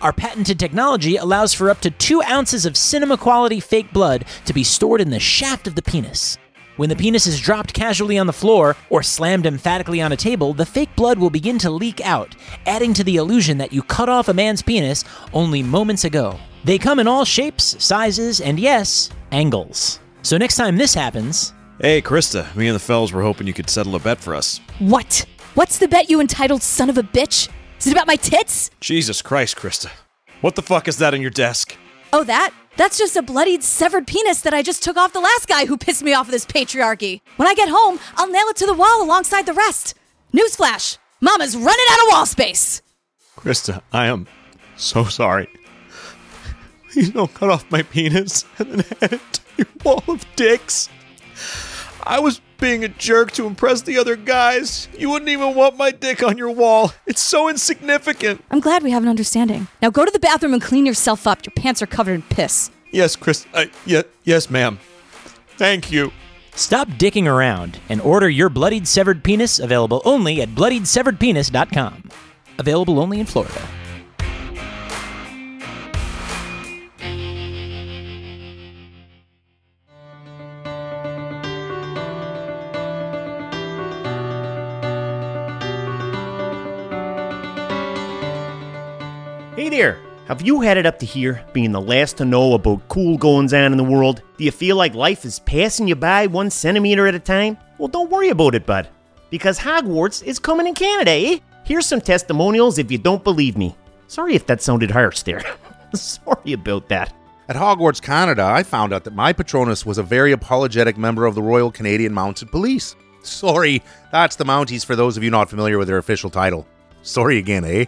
Our 0.01 0.12
patented 0.12 0.57
technology 0.57 1.15
allows 1.15 1.53
for 1.53 1.69
up 1.69 1.79
to 1.81 1.91
two 1.91 2.24
ounces 2.24 2.65
of 2.65 2.75
cinema 2.75 3.17
quality 3.17 3.60
fake 3.60 3.93
blood 3.93 4.25
to 4.45 4.53
be 4.53 4.63
stored 4.63 5.00
in 5.00 5.12
the 5.12 5.19
shaft 5.19 5.67
of 5.67 5.75
the 5.75 5.83
penis. 5.83 6.39
When 6.82 6.90
the 6.90 6.96
penis 6.96 7.28
is 7.28 7.40
dropped 7.40 7.76
casually 7.76 8.18
on 8.18 8.26
the 8.26 8.34
floor 8.34 8.76
or 8.90 9.04
slammed 9.04 9.46
emphatically 9.46 10.02
on 10.02 10.14
a 10.14 10.18
table, 10.18 10.52
the 10.52 10.66
fake 10.66 10.90
blood 10.96 11.20
will 11.20 11.30
begin 11.30 11.60
to 11.60 11.70
leak 11.70 12.02
out, 12.02 12.36
adding 12.66 12.92
to 12.96 13.04
the 13.04 13.18
illusion 13.18 13.60
that 13.60 13.72
you 13.72 13.84
cut 13.84 14.10
off 14.10 14.30
a 14.30 14.34
man's 14.34 14.64
penis 14.64 15.06
only 15.32 15.62
moments 15.62 16.06
ago. 16.06 16.40
They 16.64 16.80
come 16.80 16.98
in 16.98 17.08
all 17.08 17.24
shapes, 17.24 17.76
sizes, 17.78 18.42
and 18.42 18.60
yes, 18.60 19.12
angles. 19.32 20.00
So 20.24 20.40
next 20.40 20.56
time 20.56 20.76
this 20.76 20.96
happens, 20.96 21.54
Hey, 21.80 22.02
Krista, 22.02 22.56
me 22.56 22.68
and 22.68 22.74
the 22.76 22.80
fellas 22.80 23.12
were 23.12 23.22
hoping 23.22 23.46
you 23.46 23.54
could 23.54 23.70
settle 23.70 23.96
a 23.96 24.00
bet 24.00 24.20
for 24.20 24.34
us. 24.34 24.60
What? 24.80 25.24
What's 25.54 25.78
the 25.78 25.88
bet, 25.88 26.10
you 26.10 26.20
entitled 26.20 26.64
son 26.64 26.90
of 26.90 26.98
a 26.98 27.04
bitch? 27.04 27.48
Is 27.78 27.86
it 27.86 27.94
about 27.94 28.08
my 28.08 28.16
tits? 28.16 28.72
Jesus 28.80 29.22
Christ, 29.22 29.56
Krista. 29.56 29.92
What 30.42 30.56
the 30.56 30.64
fuck 30.64 30.88
is 30.88 30.98
that 30.98 31.14
on 31.14 31.22
your 31.22 31.30
desk? 31.30 31.78
Oh, 32.13 32.24
that? 32.25 32.53
That's 32.77 32.98
just 32.98 33.15
a 33.15 33.22
bloodied, 33.22 33.63
severed 33.63 34.08
penis 34.08 34.41
that 34.41 34.53
I 34.53 34.62
just 34.62 34.84
took 34.84 34.98
off 34.98 35.13
the 35.13 35.20
last 35.20 35.48
guy 35.48 35.65
who 35.65 35.77
pissed 35.77 36.03
me 36.03 36.13
off 36.13 36.27
with 36.27 36.34
this 36.34 36.46
patriarchy. 36.46 37.22
When 37.38 37.48
I 37.48 37.53
get 37.53 37.70
home, 37.70 38.00
I'll 38.15 38.30
nail 38.30 38.48
it 38.48 38.56
to 38.58 38.65
the 38.65 38.74
wall 38.74 39.03
alongside 39.03 39.46
the 39.46 39.53
rest. 39.53 39.94
Newsflash 40.34 40.98
Mama's 41.22 41.56
running 41.56 41.86
out 41.91 42.00
of 42.00 42.08
wall 42.10 42.25
space. 42.25 42.82
Krista, 43.38 43.82
I 43.94 44.08
am 44.08 44.27
so 44.75 45.03
sorry. 45.03 45.48
Please 46.91 47.12
don't 47.12 47.34
cut 47.34 47.50
off 47.50 47.70
my 47.72 47.84
penis 47.84 48.44
and 48.58 48.72
then 48.72 48.98
add 49.01 49.13
it 49.13 49.34
to 49.34 49.41
your 49.58 49.68
wall 49.86 50.03
of 50.08 50.25
dicks. 50.36 50.89
I 52.03 52.20
was 52.20 52.41
being 52.62 52.86
a 52.86 52.88
jerk 52.88 53.32
to 53.34 53.46
impress 53.46 53.82
the 53.82 53.98
other 53.98 54.15
guys. 54.15 54.88
You 54.98 55.10
wouldn't 55.10 55.27
even 55.30 55.53
want 55.53 55.75
my 55.75 55.91
dick 55.91 56.24
on 56.24 56.38
your 56.38 56.51
wall. 56.51 56.94
It's 57.06 57.22
so 57.22 57.50
insignificant. 57.50 58.41
I'm 58.50 58.62
glad 58.62 58.84
we 58.84 58.91
have 58.91 59.03
an 59.03 59.10
understanding. 59.10 59.68
Now 59.82 59.89
go 59.89 60.06
to 60.06 60.12
the 60.12 60.20
bathroom 60.20 60.53
and 60.53 60.62
clean 60.62 60.86
yourself 60.86 61.27
up. 61.27 61.46
Your 61.46 61.53
pants 61.56 61.82
are 61.82 61.88
covered 61.88 62.13
in 62.13 62.22
piss. 62.22 62.72
Yes, 62.91 63.18
Chris. 63.18 63.46
Uh, 63.53 63.65
yeah, 63.86 64.03
yes, 64.24 64.50
ma'am. 64.50 64.80
Thank 65.58 65.91
you. 65.91 66.12
stop 66.56 66.88
dicking 66.89 67.27
around 67.27 67.80
and 67.89 68.00
order 68.01 68.30
your 68.30 68.50
bloodied 68.50 68.88
severed 68.88 69.24
penis 69.24 69.60
available 69.60 70.01
only 70.06 70.41
at 70.41 70.50
bloodiedseveredpenis.com. 70.50 72.10
Available 72.58 73.00
only 73.00 73.20
in 73.20 73.25
Florida. 73.25 73.62
There! 89.72 90.00
Have 90.28 90.44
you 90.44 90.62
had 90.62 90.78
it 90.78 90.86
up 90.86 91.00
to 91.00 91.06
here, 91.06 91.44
being 91.51 91.72
the 91.72 91.82
last 91.82 92.18
to 92.18 92.25
know 92.25 92.54
about 92.54 92.88
cool 92.88 93.18
goings 93.18 93.54
on 93.54 93.72
in 93.72 93.78
the 93.78 93.84
world? 93.84 94.22
Do 94.38 94.44
you 94.44 94.51
feel 94.51 94.75
like 94.75 94.94
life 94.94 95.25
is 95.25 95.40
passing 95.40 95.88
you 95.88 95.96
by 95.96 96.28
one 96.28 96.50
centimeter 96.50 97.08
at 97.08 97.16
a 97.16 97.20
time? 97.20 97.58
Well, 97.78 97.88
don't 97.88 98.12
worry 98.12 98.30
about 98.30 98.56
it, 98.56 98.66
bud. 98.66 98.88
Because 99.30 99.58
Hogwarts 99.58 100.24
is 100.24 100.40
coming 100.40 100.68
in 100.68 100.75
Canada, 100.75 101.12
eh? 101.12 101.40
Here's 101.63 101.86
some 101.86 102.01
testimonials 102.01 102.78
if 102.78 102.92
you 102.92 102.98
don't 102.98 103.24
believe 103.24 103.58
me. 103.58 103.75
Sorry 104.08 104.36
if 104.36 104.46
that 104.46 104.62
sounded 104.62 104.92
harsh 104.92 105.24
there. 105.24 105.42
Sorry 105.96 106.54
about 106.54 106.88
that. 106.90 107.13
At 107.50 107.56
Hogwarts, 107.56 108.01
Canada, 108.01 108.44
I 108.44 108.63
found 108.63 108.94
out 108.94 109.04
that 109.06 109.16
my 109.16 109.34
Patronus 109.34 109.86
was 109.86 109.98
a 109.98 110.04
very 110.04 110.32
apologetic 110.32 110.98
member 110.98 111.25
of 111.25 111.36
the 111.36 111.42
Royal 111.42 111.72
Canadian 111.72 112.13
Mounted 112.13 112.51
Police. 112.51 112.96
Sorry, 113.24 113.82
that's 114.12 114.36
the 114.36 114.46
Mounties 114.46 114.86
for 114.86 114.96
those 114.96 115.18
of 115.18 115.24
you 115.24 115.30
not 115.30 115.50
familiar 115.50 115.78
with 115.78 115.88
their 115.88 115.98
official 115.98 116.30
title. 116.30 116.68
Sorry 117.01 117.38
again, 117.38 117.66
eh? 117.66 117.86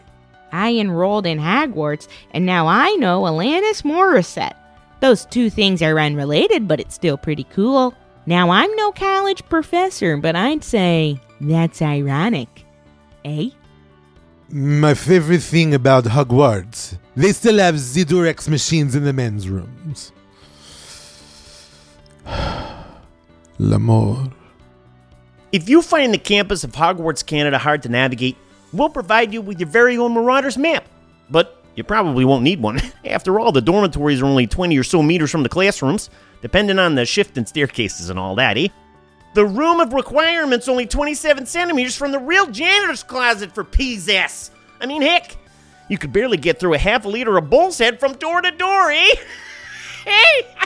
I 0.53 0.75
enrolled 0.75 1.25
in 1.25 1.39
Hogwarts, 1.39 2.07
and 2.31 2.45
now 2.45 2.67
I 2.67 2.91
know 2.95 3.23
Alanis 3.23 3.81
Morissette. 3.81 4.55
Those 4.99 5.25
two 5.25 5.49
things 5.49 5.81
are 5.81 5.99
unrelated, 5.99 6.67
but 6.67 6.79
it's 6.79 6.93
still 6.93 7.17
pretty 7.17 7.43
cool. 7.45 7.95
Now 8.27 8.51
I'm 8.51 8.73
no 8.75 8.91
college 8.91 9.43
professor, 9.49 10.15
but 10.15 10.35
I'd 10.35 10.63
say 10.63 11.19
that's 11.41 11.81
ironic. 11.81 12.65
Eh? 13.25 13.49
My 14.49 14.93
favorite 14.93 15.41
thing 15.41 15.73
about 15.73 16.03
Hogwarts, 16.03 16.99
they 17.15 17.33
still 17.33 17.57
have 17.57 17.75
Zidurex 17.75 18.47
machines 18.47 18.95
in 18.95 19.03
the 19.03 19.11
men's 19.11 19.49
rooms. 19.49 20.11
L'amour. 23.57 24.31
If 25.51 25.67
you 25.67 25.81
find 25.81 26.13
the 26.13 26.19
campus 26.19 26.63
of 26.63 26.73
Hogwarts 26.73 27.25
Canada 27.25 27.57
hard 27.57 27.81
to 27.83 27.89
navigate, 27.89 28.37
we'll 28.73 28.89
provide 28.89 29.33
you 29.33 29.41
with 29.41 29.59
your 29.59 29.69
very 29.69 29.97
own 29.97 30.13
Marauders 30.13 30.57
map. 30.57 30.85
But 31.29 31.63
you 31.75 31.83
probably 31.83 32.25
won't 32.25 32.43
need 32.43 32.61
one. 32.61 32.79
After 33.05 33.39
all, 33.39 33.51
the 33.51 33.61
dormitories 33.61 34.21
are 34.21 34.25
only 34.25 34.47
20 34.47 34.77
or 34.77 34.83
so 34.83 35.01
meters 35.01 35.31
from 35.31 35.43
the 35.43 35.49
classrooms, 35.49 36.09
depending 36.41 36.79
on 36.79 36.95
the 36.95 37.05
shift 37.05 37.37
and 37.37 37.47
staircases 37.47 38.09
and 38.09 38.19
all 38.19 38.35
that, 38.35 38.57
eh? 38.57 38.67
The 39.33 39.45
room 39.45 39.79
of 39.79 39.93
requirement's 39.93 40.67
only 40.67 40.85
27 40.85 41.47
centimeters 41.47 41.95
from 41.95 42.11
the 42.11 42.19
real 42.19 42.45
janitor's 42.47 43.01
closet 43.01 43.51
for 43.51 43.63
P's 43.63 44.07
ass. 44.07 44.51
I 44.79 44.85
mean, 44.85 45.01
heck, 45.01 45.35
you 45.89 45.97
could 45.97 46.13
barely 46.13 46.37
get 46.37 46.59
through 46.59 46.75
a 46.75 46.77
half 46.77 47.05
a 47.05 47.09
liter 47.09 47.37
of 47.37 47.49
bull's 47.49 47.79
head 47.79 47.99
from 47.99 48.13
door 48.13 48.41
to 48.41 48.51
door, 48.51 48.91
eh? 48.91 49.15
hey! 50.05 50.47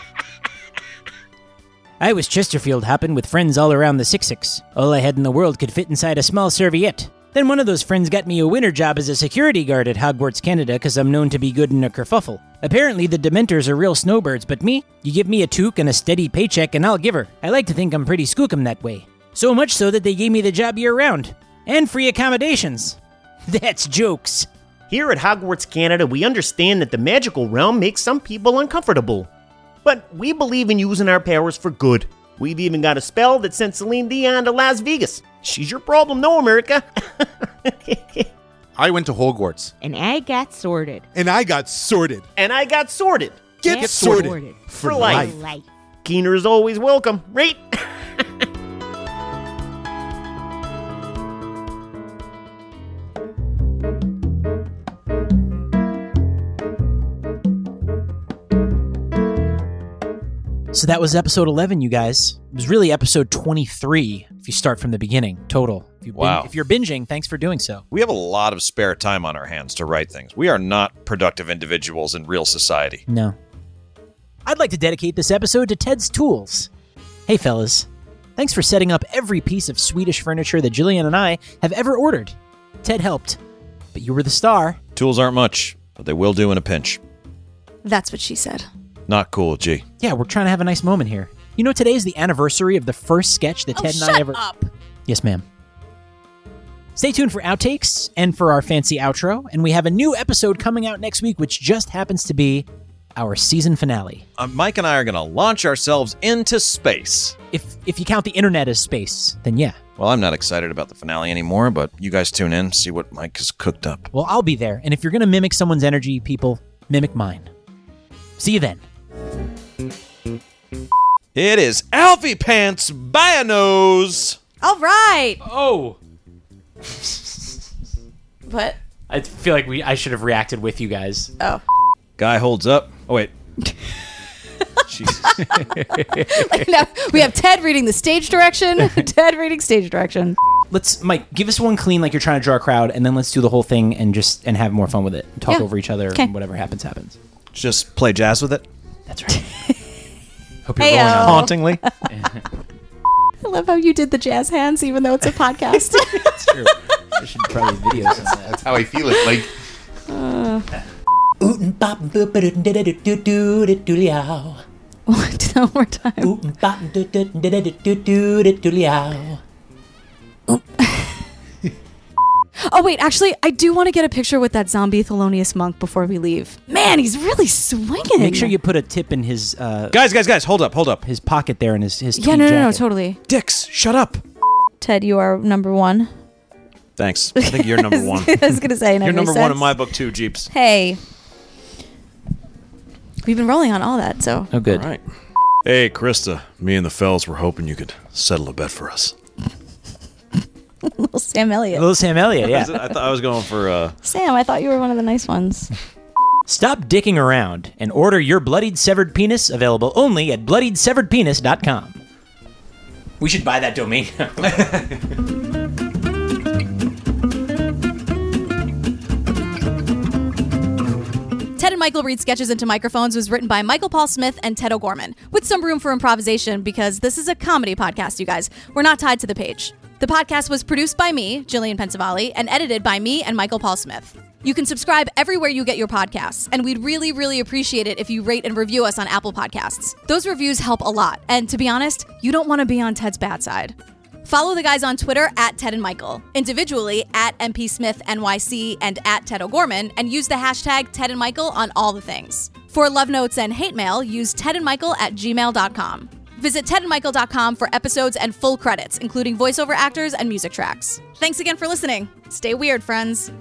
I 2.00 2.14
was 2.14 2.28
Chesterfield 2.28 2.84
hopping 2.84 3.16
with 3.16 3.26
friends 3.26 3.58
all 3.58 3.74
around 3.74 3.98
the 3.98 4.06
Six 4.06 4.28
Six. 4.28 4.62
All 4.76 4.94
I 4.94 5.00
had 5.00 5.18
in 5.18 5.24
the 5.24 5.32
world 5.32 5.58
could 5.58 5.74
fit 5.74 5.90
inside 5.90 6.18
a 6.18 6.24
small 6.24 6.52
serviette. 6.52 7.10
Then 7.38 7.48
one 7.48 7.60
of 7.60 7.68
those 7.68 7.84
friends 7.84 8.10
got 8.10 8.26
me 8.26 8.40
a 8.40 8.48
winter 8.48 8.72
job 8.72 8.98
as 8.98 9.10
a 9.10 9.16
security 9.16 9.64
guard 9.64 9.88
at 9.88 9.96
Hogwarts, 9.96 10.42
Canada, 10.42 10.74
because 10.74 10.98
I'm 10.98 11.12
known 11.12 11.30
to 11.30 11.38
be 11.38 11.52
good 11.52 11.70
in 11.70 11.84
a 11.84 11.90
kerfuffle. 11.92 12.42
Apparently, 12.64 13.06
the 13.06 13.20
Dementors 13.20 13.68
are 13.70 13.76
real 13.76 13.94
snowbirds, 13.94 14.44
but 14.44 14.64
me, 14.64 14.84
you 15.04 15.14
give 15.14 15.28
me 15.28 15.44
a 15.44 15.48
toque 15.48 15.78
and 15.78 15.88
a 15.88 15.94
steady 15.94 16.28
paycheck, 16.28 16.74
and 16.74 16.84
I'll 16.84 16.98
give 16.98 17.14
her. 17.14 17.28
I 17.44 17.50
like 17.50 17.68
to 17.68 17.76
think 17.76 17.94
I'm 17.94 18.08
pretty 18.08 18.24
skookum 18.24 18.64
that 18.64 18.82
way. 18.82 19.06
So 19.36 19.54
much 19.54 19.72
so 19.72 19.92
that 19.92 20.02
they 20.02 20.16
gave 20.16 20.32
me 20.32 20.42
the 20.42 20.52
job 20.52 20.80
year 20.80 20.96
round. 20.96 21.36
And 21.68 21.88
free 21.88 22.08
accommodations. 22.08 22.98
That's 23.48 23.86
jokes. 23.86 24.48
Here 24.90 25.12
at 25.12 25.20
Hogwarts 25.20 25.70
Canada, 25.70 26.08
we 26.08 26.26
understand 26.26 26.82
that 26.82 26.90
the 26.90 26.98
magical 26.98 27.48
realm 27.48 27.80
makes 27.80 28.02
some 28.02 28.20
people 28.20 28.62
uncomfortable. 28.62 29.28
But 29.84 30.12
we 30.16 30.34
believe 30.34 30.72
in 30.72 30.80
using 30.80 31.08
our 31.08 31.20
powers 31.20 31.56
for 31.56 31.70
good. 31.70 32.08
We've 32.40 32.60
even 32.60 32.82
got 32.82 32.98
a 32.98 33.02
spell 33.02 33.40
that 33.40 33.54
sent 33.54 33.76
Celine 33.76 34.08
Dion 34.08 34.46
to 34.46 34.52
Las 34.52 34.80
Vegas. 34.80 35.22
She's 35.42 35.70
your 35.72 35.80
problem, 35.80 36.22
no, 36.22 36.40
America. 36.40 36.84
I 38.78 38.92
went 38.92 39.06
to 39.08 39.14
Hogwarts. 39.14 39.74
And 39.82 39.96
I 39.96 40.20
got 40.20 40.54
sorted. 40.54 41.04
And 41.16 41.30
I 41.30 41.44
got 41.44 41.68
sorted. 41.68 42.22
and 42.38 42.54
I 42.54 42.66
got 42.66 42.92
sorted. 42.92 43.34
Get, 43.62 43.82
Get 43.82 43.90
sorted. 43.90 44.26
sorted. 44.26 44.56
For, 44.68 44.70
For 44.90 44.94
life. 44.94 45.34
life. 45.34 45.36
Life. 45.42 45.64
Keener 46.04 46.36
is 46.36 46.46
always 46.46 46.78
welcome, 46.78 47.24
right? 47.32 47.58
So 60.78 60.86
that 60.86 61.02
was 61.02 61.16
episode 61.16 61.48
11, 61.48 61.82
you 61.82 61.90
guys. 61.90 62.40
It 62.52 62.56
was 62.56 62.70
really 62.70 62.92
episode 62.92 63.32
23 63.32 64.28
if 64.40 64.48
you 64.48 64.54
start 64.54 64.80
from 64.80 64.92
the 64.92 65.00
beginning, 65.00 65.44
total. 65.48 65.90
If, 66.02 66.06
you 66.06 66.14
Wow. 66.14 66.44
if 66.46 66.54
you're 66.54 66.66
binging, 66.66 67.08
thanks 67.08 67.26
for 67.26 67.36
doing 67.36 67.58
so. 67.58 67.84
We 67.90 68.00
have 68.00 68.10
a 68.10 68.14
lot 68.14 68.54
of 68.54 68.62
spare 68.62 68.94
time 68.94 69.26
on 69.26 69.36
our 69.36 69.48
hands 69.48 69.74
to 69.76 69.86
write 69.86 70.12
things. 70.12 70.38
We 70.38 70.50
are 70.50 70.60
not 70.60 71.04
productive 71.04 71.50
individuals 71.50 72.14
in 72.14 72.28
real 72.28 72.46
society. 72.46 73.06
No. 73.08 73.34
I'd 74.46 74.60
like 74.60 74.70
to 74.70 74.78
dedicate 74.78 75.16
this 75.16 75.32
episode 75.32 75.70
to 75.70 75.76
Ted's 75.76 76.10
Tools. 76.12 76.70
Hey, 77.26 77.38
fellas. 77.38 77.88
Thanks 78.36 78.54
for 78.54 78.62
setting 78.62 78.92
up 78.92 79.04
every 79.12 79.42
piece 79.42 79.70
of 79.70 79.80
Swedish 79.80 80.22
furniture 80.22 80.62
that 80.62 80.74
Jillian 80.74 81.08
and 81.08 81.16
I 81.16 81.40
have 81.64 81.72
ever 81.72 81.98
ordered. 81.98 82.32
Ted 82.84 83.02
helped, 83.02 83.40
but 83.94 84.04
you 84.04 84.14
were 84.14 84.22
the 84.22 84.30
star. 84.30 84.78
Tools 84.94 85.18
aren't 85.18 85.34
much, 85.34 85.76
but 85.96 86.06
they 86.06 86.14
will 86.14 86.34
do 86.34 86.52
in 86.52 86.58
a 86.60 86.62
pinch. 86.62 87.00
That's 87.84 88.12
what 88.12 88.22
she 88.22 88.36
said. 88.36 88.64
Not 89.08 89.32
cool, 89.32 89.58
G. 89.58 89.84
Yeah, 90.00 90.14
we're 90.14 90.26
trying 90.26 90.46
to 90.46 90.50
have 90.50 90.62
a 90.62 90.66
nice 90.66 90.84
moment 90.84 91.10
here. 91.10 91.30
You 91.56 91.64
know, 91.64 91.74
today 91.74 91.94
is 91.94 92.04
the 92.04 92.16
anniversary 92.18 92.76
of 92.78 92.86
the 92.86 92.94
first 92.94 93.34
sketch 93.34 93.66
that 93.66 93.78
Ted 93.78 93.96
and 93.96 94.04
I 94.04 94.20
ever. 94.20 94.34
up. 94.36 94.64
Yes, 95.06 95.24
ma'am. 95.24 95.42
Stay 96.94 97.12
tuned 97.12 97.32
for 97.32 97.42
outtakes 97.42 98.10
and 98.18 98.36
for 98.36 98.52
our 98.52 98.62
fancy 98.62 98.98
outro, 98.98 99.46
and 99.52 99.62
we 99.64 99.72
have 99.72 99.86
a 99.86 99.92
new 99.92 100.16
episode 100.16 100.58
coming 100.60 100.86
out 100.88 101.00
next 101.00 101.22
week, 101.22 101.40
which 101.40 101.60
just 101.60 101.90
happens 101.90 102.24
to 102.26 102.34
be 102.34 102.66
our 103.16 103.36
season 103.36 103.76
finale. 103.76 104.26
Uh, 104.38 104.48
Mike 104.48 104.78
and 104.78 104.86
I 104.86 104.96
are 104.98 105.04
going 105.04 105.16
to 105.16 105.22
launch 105.22 105.66
ourselves 105.66 106.16
into 106.22 106.60
space. 106.60 107.36
If 107.52 107.78
if 107.86 108.00
you 108.00 108.06
count 108.06 108.26
the 108.26 108.32
internet 108.32 108.68
as 108.68 108.80
space, 108.80 109.38
then 109.44 109.58
yeah. 109.58 109.74
Well, 109.98 110.10
I'm 110.10 110.20
not 110.20 110.34
excited 110.34 110.70
about 110.70 110.90
the 110.90 110.96
finale 110.96 111.32
anymore, 111.32 111.72
but 111.72 111.92
you 112.00 112.12
guys 112.12 112.32
tune 112.32 112.54
in, 112.54 112.72
see 112.72 112.92
what 112.92 113.12
Mike 113.12 113.38
has 113.38 113.50
cooked 113.52 113.88
up. 113.88 114.10
Well, 114.12 114.26
I'll 114.28 114.44
be 114.44 114.56
there, 114.56 114.82
and 114.84 114.94
if 114.94 115.04
you're 115.04 115.12
gonna 115.12 115.26
mimic 115.28 115.54
someone's 115.54 115.84
energy, 115.84 116.20
people, 116.20 116.60
mimic 116.90 117.16
mine. 117.16 117.50
See 118.38 118.54
you 118.54 118.60
then. 118.60 118.80
It 119.80 121.60
is 121.60 121.84
Alfie 121.94 122.36
Pants 122.36 122.90
by 122.92 123.36
a 123.40 123.44
nose. 123.44 124.40
All 124.62 124.78
right. 124.80 125.38
Oh, 125.42 125.98
What? 128.50 128.76
I 129.10 129.22
feel 129.22 129.54
like 129.54 129.68
we 129.68 129.84
I 129.84 129.96
should 129.96 130.12
have 130.14 130.24
reacted 130.24 130.62
with 130.62 130.80
you 130.82 130.88
guys. 130.88 131.32
Oh. 131.40 131.62
Guy 132.18 132.38
holds 132.38 132.66
up. 132.66 132.90
Oh, 133.10 133.14
wait. 133.16 133.30
Jesus. 134.88 135.22
now 136.68 136.88
we 137.14 137.20
have 137.20 137.34
Ted 137.34 137.62
reading 137.64 137.86
the 137.86 137.94
stage 137.94 138.30
direction. 138.30 138.78
Ted 138.90 139.36
reading 139.36 139.60
stage 139.60 139.90
direction. 139.90 140.36
Let's, 140.72 141.04
Mike, 141.04 141.32
give 141.34 141.48
us 141.48 141.60
one 141.60 141.76
clean 141.78 142.02
like 142.02 142.14
you're 142.14 142.20
trying 142.20 142.40
to 142.40 142.44
draw 142.44 142.56
a 142.56 142.60
crowd, 142.60 142.92
and 142.92 143.06
then 143.06 143.14
let's 143.16 143.32
do 143.32 143.42
the 143.42 143.50
whole 143.50 143.64
thing 143.64 143.96
and 143.96 144.14
just 144.16 144.46
and 144.48 144.58
have 144.58 144.72
more 144.74 144.88
fun 144.88 145.04
with 145.04 145.14
it. 145.14 145.26
Talk 145.40 145.60
Yeah. 145.60 145.64
over 145.64 145.78
each 145.78 145.90
other, 145.90 146.10
Okay. 146.10 146.24
and 146.24 146.34
whatever 146.34 146.56
happens, 146.56 146.84
happens. 146.84 147.18
Just 147.54 147.96
play 147.96 148.12
jazz 148.14 148.42
with 148.42 148.52
it. 148.54 148.66
That's 149.08 149.24
right. 149.24 149.44
Hope 150.66 150.80
you're 150.80 150.88
Heyo. 150.88 150.98
rolling 150.98 151.28
hauntingly. 151.28 151.80
I 151.84 153.48
love 153.50 153.68
how 153.68 153.76
you 153.76 153.94
did 153.94 154.12
the 154.12 154.18
jazz 154.18 154.50
hands, 154.50 154.84
even 154.84 155.04
though 155.04 155.14
it's 155.14 155.26
a 155.26 155.32
podcast. 155.32 155.96
That's 156.24 156.46
true. 156.46 156.66
I 157.14 157.26
should 157.26 157.42
probably 157.50 157.78
video 157.90 158.12
some 158.12 158.28
of 158.28 158.32
that. 158.34 158.50
That's 158.50 158.64
how 158.64 158.76
I 158.76 158.84
feel 158.84 159.08
it. 159.10 159.26
Like. 159.26 159.48
Uh. 160.10 160.62
One 165.58 165.72
more 165.74 165.86
time. 165.86 166.42
Oh 172.72 172.82
wait, 172.84 173.00
actually, 173.00 173.34
I 173.44 173.52
do 173.52 173.74
want 173.74 173.88
to 173.88 173.92
get 173.92 174.04
a 174.06 174.10
picture 174.10 174.40
with 174.40 174.52
that 174.54 174.70
zombie 174.70 175.04
Thelonious 175.04 175.56
Monk 175.56 175.80
before 175.80 176.06
we 176.06 176.18
leave. 176.18 176.58
Man, 176.68 177.00
he's 177.00 177.18
really 177.18 177.48
swinging. 177.48 178.20
Make 178.20 178.36
sure 178.36 178.48
you 178.48 178.58
put 178.60 178.76
a 178.76 178.82
tip 178.82 179.12
in 179.14 179.24
his 179.24 179.56
uh, 179.60 179.90
guys, 179.92 180.12
guys, 180.14 180.26
guys, 180.28 180.44
hold 180.44 180.62
up, 180.62 180.74
hold 180.74 180.88
up. 180.90 181.06
his 181.06 181.20
pocket 181.20 181.60
there 181.60 181.76
in 181.76 181.82
his 181.82 182.00
his 182.00 182.18
Yeah, 182.18 182.26
tweed 182.36 182.40
no, 182.40 182.46
no, 182.50 182.52
no, 182.62 182.68
jacket. 182.70 182.78
totally. 182.78 183.20
Dix, 183.28 183.66
shut 183.68 183.96
up. 183.96 184.18
Ted, 184.80 185.04
you 185.04 185.18
are 185.20 185.38
number 185.38 185.72
one. 185.72 186.10
Thanks. 186.96 187.32
I 187.36 187.42
think 187.42 187.66
you're 187.66 187.82
number 187.82 188.04
one. 188.04 188.24
I 188.28 188.48
was 188.48 188.60
gonna 188.60 188.76
say, 188.76 188.94
You're 188.94 189.14
number 189.14 189.32
makes 189.34 189.40
one 189.40 189.52
in 189.52 189.58
my 189.58 189.74
book 189.74 189.92
too, 189.92 190.12
Jeeps. 190.12 190.48
Hey, 190.48 190.98
we've 193.26 193.38
been 193.38 193.48
rolling 193.48 193.72
on 193.72 193.82
all 193.82 193.98
that, 193.98 194.24
so 194.24 194.48
Oh, 194.52 194.60
good. 194.60 194.82
All 194.82 194.90
right. 194.90 195.02
Hey, 195.64 195.90
Krista. 195.90 196.42
Me 196.60 196.76
and 196.76 196.86
the 196.86 196.90
fells 196.90 197.28
were 197.28 197.36
hoping 197.36 197.68
you 197.68 197.76
could 197.76 197.94
settle 198.10 198.48
a 198.50 198.54
bet 198.54 198.72
for 198.72 198.90
us. 198.90 199.14
little 200.98 201.20
Sam 201.20 201.52
Elliott. 201.52 201.80
Little 201.80 201.96
Sam 201.96 202.18
Elliott, 202.18 202.50
yeah. 202.50 202.62
I 202.62 202.88
thought 202.88 202.98
I 202.98 203.12
was 203.12 203.22
going 203.22 203.44
for 203.44 203.70
uh 203.70 203.92
Sam, 204.02 204.34
I 204.36 204.44
thought 204.44 204.62
you 204.62 204.70
were 204.70 204.80
one 204.80 204.92
of 204.92 204.98
the 204.98 205.04
nice 205.04 205.28
ones. 205.28 205.72
Stop 206.46 206.86
dicking 206.86 207.18
around 207.18 207.74
and 207.78 207.92
order 207.92 208.20
your 208.20 208.40
bloodied 208.40 208.78
severed 208.78 209.14
penis 209.14 209.50
available 209.50 209.92
only 209.96 210.32
at 210.32 210.46
bloodiedseveredpenis.com. 210.46 211.94
We 213.20 213.30
should 213.30 213.44
buy 213.44 213.60
that 213.60 213.76
domain. 213.76 214.06
Ted 221.58 221.74
and 221.74 221.80
Michael 221.80 222.04
Read 222.04 222.22
Sketches 222.22 222.50
into 222.50 222.66
Microphones 222.66 223.14
was 223.14 223.30
written 223.30 223.48
by 223.48 223.62
Michael 223.62 223.90
Paul 223.90 224.08
Smith 224.08 224.40
and 224.42 224.56
Ted 224.56 224.72
O'Gorman, 224.72 225.16
with 225.32 225.44
some 225.44 225.66
room 225.66 225.80
for 225.80 225.92
improvisation 225.92 226.62
because 226.62 227.00
this 227.00 227.18
is 227.18 227.28
a 227.28 227.36
comedy 227.36 227.76
podcast, 227.76 228.22
you 228.22 228.26
guys. 228.26 228.50
We're 228.74 228.84
not 228.84 229.00
tied 229.00 229.20
to 229.20 229.28
the 229.28 229.36
page. 229.36 229.74
The 230.00 230.06
podcast 230.06 230.48
was 230.52 230.64
produced 230.64 230.96
by 230.96 231.12
me, 231.12 231.44
Jillian 231.46 231.76
Pensavalle, 231.76 232.32
and 232.36 232.48
edited 232.50 232.84
by 232.84 233.00
me 233.00 233.24
and 233.24 233.36
Michael 233.36 233.58
Paul 233.58 233.76
Smith. 233.76 234.16
You 234.44 234.54
can 234.54 234.68
subscribe 234.68 235.08
everywhere 235.18 235.50
you 235.50 235.66
get 235.66 235.78
your 235.78 235.88
podcasts, 235.88 236.48
and 236.52 236.64
we'd 236.64 236.78
really, 236.78 237.12
really 237.12 237.40
appreciate 237.40 237.88
it 237.88 238.00
if 238.00 238.08
you 238.08 238.22
rate 238.22 238.46
and 238.46 238.56
review 238.56 238.86
us 238.86 239.00
on 239.00 239.08
Apple 239.08 239.34
Podcasts. 239.34 239.96
Those 240.06 240.28
reviews 240.28 240.60
help 240.60 240.82
a 240.82 240.90
lot, 240.90 241.20
and 241.30 241.50
to 241.50 241.58
be 241.58 241.68
honest, 241.68 242.06
you 242.22 242.32
don't 242.32 242.48
want 242.48 242.60
to 242.60 242.66
be 242.68 242.80
on 242.80 242.94
Ted's 242.94 243.18
bad 243.18 243.42
side. 243.42 243.74
Follow 244.24 244.54
the 244.54 244.62
guys 244.62 244.84
on 244.84 244.98
Twitter 244.98 245.32
at 245.36 245.58
Ted 245.58 245.74
and 245.74 245.82
Michael, 245.82 246.22
individually 246.36 247.04
at 247.16 247.36
MP 247.40 247.68
Smith 247.68 248.00
NYC 248.06 248.78
and 248.82 249.00
at 249.04 249.26
Ted 249.26 249.42
O'Gorman, 249.42 249.92
and 249.98 250.14
use 250.14 250.28
the 250.28 250.36
hashtag 250.36 250.92
Ted 250.92 251.10
and 251.10 251.18
Michael 251.18 251.50
on 251.50 251.72
all 251.76 251.92
the 251.92 252.02
things. 252.02 252.52
For 252.68 252.88
love 252.88 253.10
notes 253.10 253.40
and 253.40 253.52
hate 253.52 253.74
mail, 253.74 254.04
use 254.04 254.36
tedandmichael 254.36 254.96
at 255.00 255.16
gmail.com. 255.16 256.17
Visit 256.38 256.66
tedandmichael.com 256.66 257.56
for 257.56 257.70
episodes 257.74 258.16
and 258.16 258.36
full 258.36 258.58
credits, 258.58 258.98
including 258.98 259.38
voiceover 259.38 259.76
actors 259.76 260.14
and 260.14 260.30
music 260.30 260.52
tracks. 260.54 261.02
Thanks 261.18 261.40
again 261.40 261.58
for 261.58 261.68
listening. 261.68 262.08
Stay 262.30 262.54
weird, 262.54 262.84
friends. 262.84 263.32